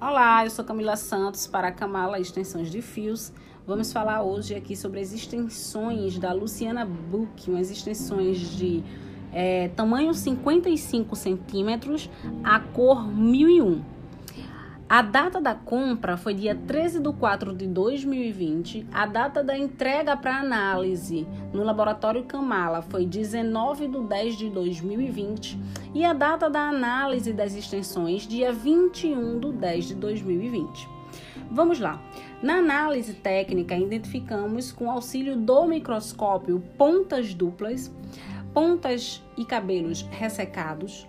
[0.00, 3.32] Olá, eu sou Camila Santos para a Camala Extensões de Fios.
[3.66, 8.84] Vamos falar hoje aqui sobre as extensões da Luciana Book, umas extensões de
[9.32, 12.08] é, tamanho 55 centímetros,
[12.44, 13.97] a cor 1001.
[14.88, 18.86] A data da compra foi dia 13 de 4 de 2020.
[18.90, 25.60] A data da entrega para análise no laboratório Camala foi 19 de 10 de 2020.
[25.94, 30.88] E a data da análise das extensões, dia 21 de 10 de 2020.
[31.50, 32.00] Vamos lá.
[32.42, 37.92] Na análise técnica, identificamos com auxílio do microscópio pontas duplas,
[38.54, 41.06] pontas e cabelos ressecados,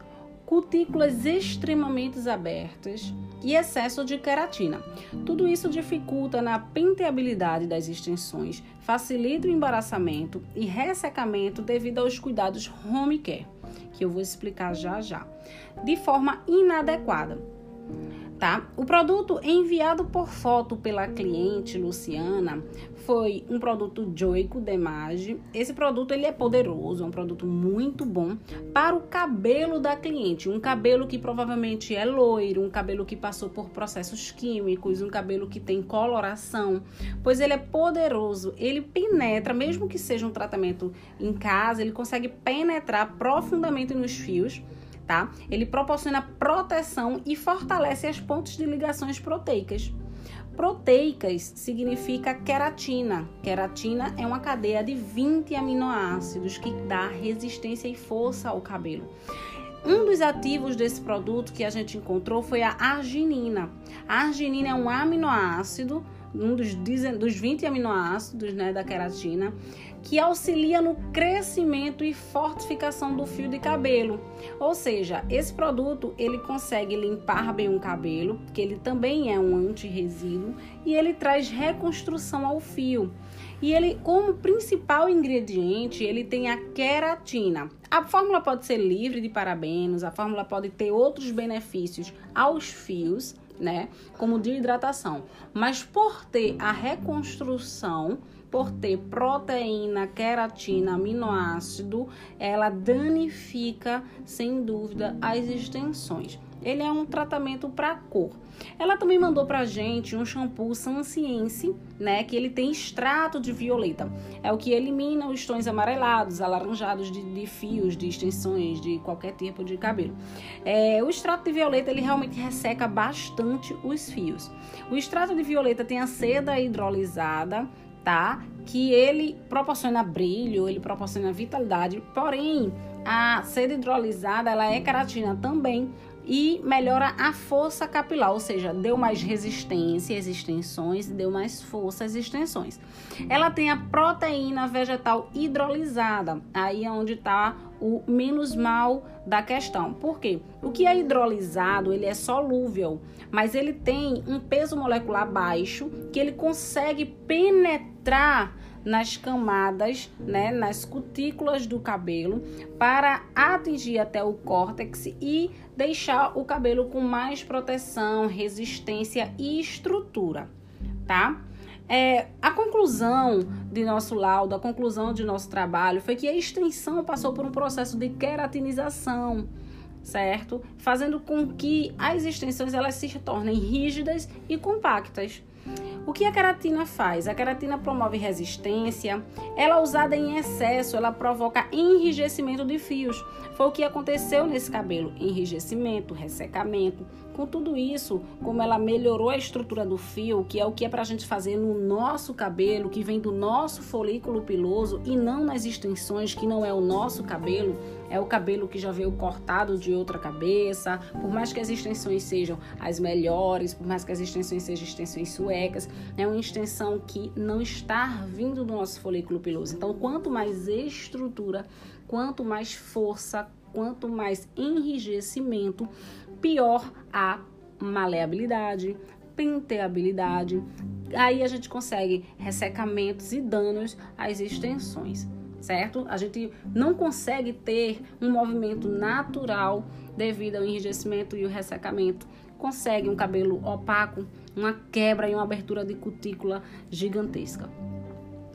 [0.49, 3.13] cutículas extremamente abertas
[3.43, 4.81] e excesso de queratina.
[5.23, 12.67] Tudo isso dificulta na penteabilidade das extensões, facilita o embaraçamento e ressecamento devido aos cuidados
[12.83, 13.45] home care,
[13.93, 15.27] que eu vou explicar já já,
[15.83, 17.39] de forma inadequada
[18.39, 18.65] tá?
[18.77, 22.63] O produto enviado por foto pela cliente Luciana
[23.05, 25.37] foi um produto Joico Demage.
[25.53, 28.37] Esse produto ele é poderoso, é um produto muito bom
[28.73, 33.49] para o cabelo da cliente, um cabelo que provavelmente é loiro, um cabelo que passou
[33.49, 36.81] por processos químicos, um cabelo que tem coloração,
[37.21, 42.29] pois ele é poderoso, ele penetra, mesmo que seja um tratamento em casa, ele consegue
[42.29, 44.61] penetrar profundamente nos fios
[45.09, 45.31] tá?
[45.49, 49.91] Ele proporciona proteção e fortalece as pontes de ligações proteicas.
[50.55, 53.27] Proteicas significa queratina.
[53.41, 59.09] Queratina é uma cadeia de 20 aminoácidos que dá resistência e força ao cabelo.
[59.83, 63.71] Um dos ativos desse produto que a gente encontrou foi a arginina.
[64.07, 66.75] A arginina é um aminoácido um dos,
[67.17, 69.53] dos 20 aminoácidos né, da queratina,
[70.03, 74.19] que auxilia no crescimento e fortificação do fio de cabelo.
[74.59, 79.55] Ou seja, esse produto ele consegue limpar bem o cabelo, que ele também é um
[79.55, 80.55] anti-resíduo,
[80.85, 83.11] e ele traz reconstrução ao fio.
[83.61, 87.69] E ele, como principal ingrediente, ele tem a queratina.
[87.91, 93.35] A fórmula pode ser livre de parabenos, a fórmula pode ter outros benefícios aos fios,
[93.59, 93.89] né?
[94.17, 95.25] Como de hidratação.
[95.53, 98.19] Mas por ter a reconstrução,
[98.49, 102.07] por ter proteína, queratina, aminoácido,
[102.39, 106.39] ela danifica sem dúvida as extensões.
[106.61, 108.31] Ele é um tratamento para cor.
[108.77, 114.11] Ela também mandou pra gente um shampoo Sanciense, né, que ele tem extrato de violeta.
[114.43, 119.33] É o que elimina os tons amarelados, alaranjados de, de fios, de extensões, de qualquer
[119.33, 120.13] tipo de cabelo.
[120.65, 124.51] É, o extrato de violeta, ele realmente resseca bastante os fios.
[124.91, 127.65] O extrato de violeta tem a seda hidrolisada,
[128.03, 128.43] tá?
[128.65, 132.71] Que ele proporciona brilho, ele proporciona vitalidade, porém
[133.05, 135.93] a seda hidrolisada ela é queratina também
[136.29, 142.05] e melhora a força capilar, ou seja, deu mais resistência às extensões, deu mais força
[142.05, 142.79] às extensões.
[143.27, 149.91] Ela tem a proteína vegetal hidrolisada, aí é onde está o menos mal da questão.
[149.91, 150.39] Por quê?
[150.61, 153.01] O que é hidrolisado, ele é solúvel,
[153.31, 160.85] mas ele tem um peso molecular baixo que ele consegue penetrar nas camadas, né, nas
[160.85, 162.41] cutículas do cabelo,
[162.77, 170.49] para atingir até o córtex e deixar o cabelo com mais proteção, resistência e estrutura,
[171.05, 171.41] tá?
[171.91, 173.39] É, a conclusão
[173.71, 177.51] de nosso laudo, a conclusão de nosso trabalho foi que a extensão passou por um
[177.51, 179.49] processo de queratinização,
[180.03, 180.61] certo?
[180.77, 185.41] Fazendo com que as extensões elas se tornem rígidas e compactas.
[186.05, 187.27] O que a queratina faz?
[187.27, 189.23] A queratina promove resistência.
[189.55, 193.23] Ela usada em excesso, ela provoca enrijecimento de fios.
[193.53, 197.05] Foi o que aconteceu nesse cabelo: enrijecimento, ressecamento.
[197.39, 200.89] Com tudo isso, como ela melhorou a estrutura do fio, que é o que é
[200.89, 205.45] para a gente fazer no nosso cabelo, que vem do nosso folículo piloso e não
[205.45, 207.77] nas extensões, que não é o nosso cabelo,
[208.09, 210.97] é o cabelo que já veio cortado de outra cabeça.
[211.13, 215.29] Por mais que as extensões sejam as melhores, por mais que as extensões sejam extensões
[215.31, 215.87] suecas,
[216.17, 219.77] é uma extensão que não está vindo do nosso folículo piloso.
[219.77, 221.65] Então, quanto mais estrutura,
[222.05, 225.87] quanto mais força, quanto mais enrijecimento,
[226.41, 227.39] pior a
[227.79, 228.95] maleabilidade,
[229.35, 230.61] penteabilidade.
[231.15, 235.27] Aí a gente consegue ressecamentos e danos às extensões,
[235.61, 236.05] certo?
[236.09, 242.27] A gente não consegue ter um movimento natural devido ao enrijecimento e o ressecamento.
[242.57, 244.25] Consegue um cabelo opaco,
[244.55, 247.69] uma quebra e uma abertura de cutícula gigantesca.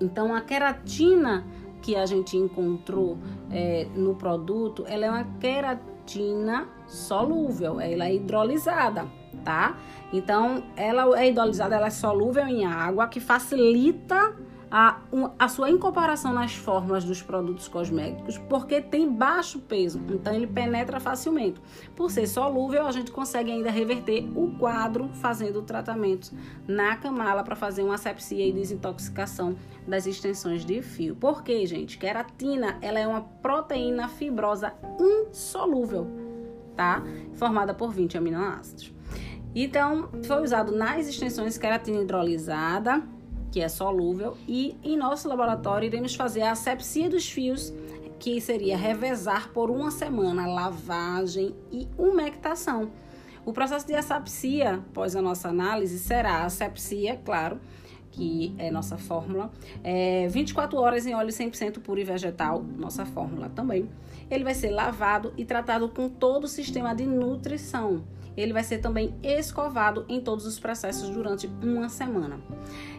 [0.01, 1.47] Então a queratina
[1.81, 3.19] que a gente encontrou
[3.51, 5.94] é, no produto, ela é uma queratina
[6.87, 9.07] solúvel, ela é hidrolisada,
[9.45, 9.77] tá?
[10.13, 14.35] Então, ela é hidrolisada, ela é solúvel em água, que facilita
[14.77, 14.99] a,
[15.39, 20.99] a sua incorporação nas fórmulas dos produtos cosméticos, porque tem baixo peso, então ele penetra
[20.99, 21.61] facilmente.
[21.95, 26.33] Por ser solúvel, a gente consegue ainda reverter o quadro fazendo o tratamento
[26.67, 29.55] na camala para fazer uma asepsia e desintoxicação
[29.87, 31.15] das extensões de fio.
[31.15, 31.97] Por quê, gente?
[31.97, 36.09] Queratina, ela é uma proteína fibrosa insolúvel,
[36.75, 37.01] tá?
[37.35, 38.93] Formada por 20 aminoácidos.
[39.55, 43.05] Então, foi usado nas extensões queratina hidrolisada,
[43.55, 47.73] que é solúvel, e em nosso laboratório iremos fazer a asepsia dos fios,
[48.19, 52.91] que seria revezar por uma semana lavagem e umectação.
[53.47, 57.61] O processo de asepsia, após a nossa análise, será a asepsia, claro,
[58.11, 59.53] que é nossa fórmula,
[59.85, 63.89] é 24 horas em óleo 100% puro e vegetal, nossa fórmula também.
[64.29, 68.03] Ele vai ser lavado e tratado com todo o sistema de nutrição
[68.37, 72.41] ele vai ser também escovado em todos os processos durante uma semana.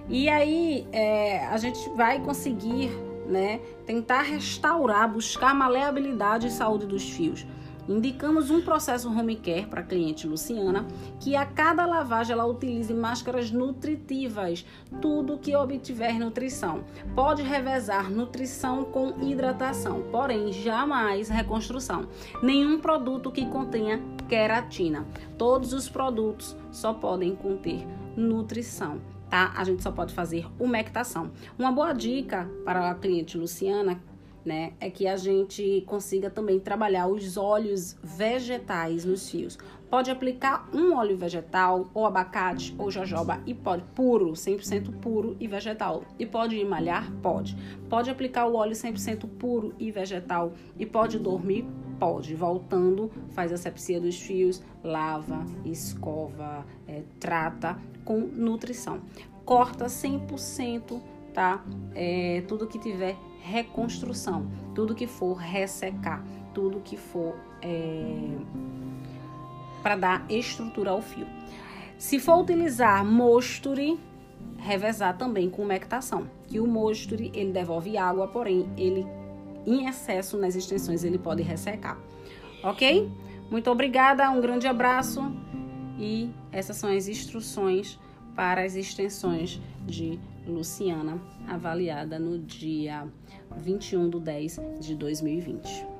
[0.10, 2.90] E aí é, a gente vai conseguir
[3.28, 7.46] né, tentar restaurar, buscar maleabilidade e saúde dos fios.
[7.88, 10.88] Indicamos um processo home care para a cliente Luciana,
[11.20, 14.66] que a cada lavagem ela utilize máscaras nutritivas,
[15.00, 16.84] tudo que obtiver nutrição.
[17.14, 22.08] Pode revezar nutrição com hidratação, porém jamais reconstrução.
[22.42, 25.06] Nenhum produto que contenha queratina.
[25.38, 27.86] Todos os produtos só podem conter
[28.16, 29.00] nutrição.
[29.30, 29.54] Tá?
[29.56, 31.32] A gente só pode fazer umectação.
[31.58, 34.02] Uma boa dica para a cliente Luciana
[34.46, 39.58] né, é que a gente consiga também trabalhar os óleos vegetais nos fios.
[39.90, 45.48] Pode aplicar um óleo vegetal, ou abacate, ou jojoba, e pode puro, 100% puro e
[45.48, 46.04] vegetal.
[46.20, 47.12] E pode malhar?
[47.22, 47.58] Pode.
[47.90, 51.66] Pode aplicar o óleo 100% puro e vegetal e pode dormir?
[52.00, 52.36] Pode.
[52.36, 59.02] Voltando, faz a sepsia dos fios, lava, escova, é, trata com nutrição.
[59.46, 61.02] Corta 100%,
[61.34, 61.64] tá?
[61.94, 68.38] É, tudo que tiver reconstrução, tudo que for ressecar, tudo que for é,
[69.84, 71.28] para dar estrutura ao fio.
[71.98, 74.00] Se for utilizar mosture,
[74.58, 79.06] revezar também com umectação, que o mosture ele devolve água, porém ele
[79.66, 81.98] em excesso nas extensões ele pode ressecar.
[82.64, 83.10] Ok?
[83.50, 85.22] Muito obrigada, um grande abraço
[85.98, 88.00] e essas são as instruções
[88.36, 93.08] para as extensões de Luciana, avaliada no dia
[93.58, 95.95] 21 de 10 de 2020.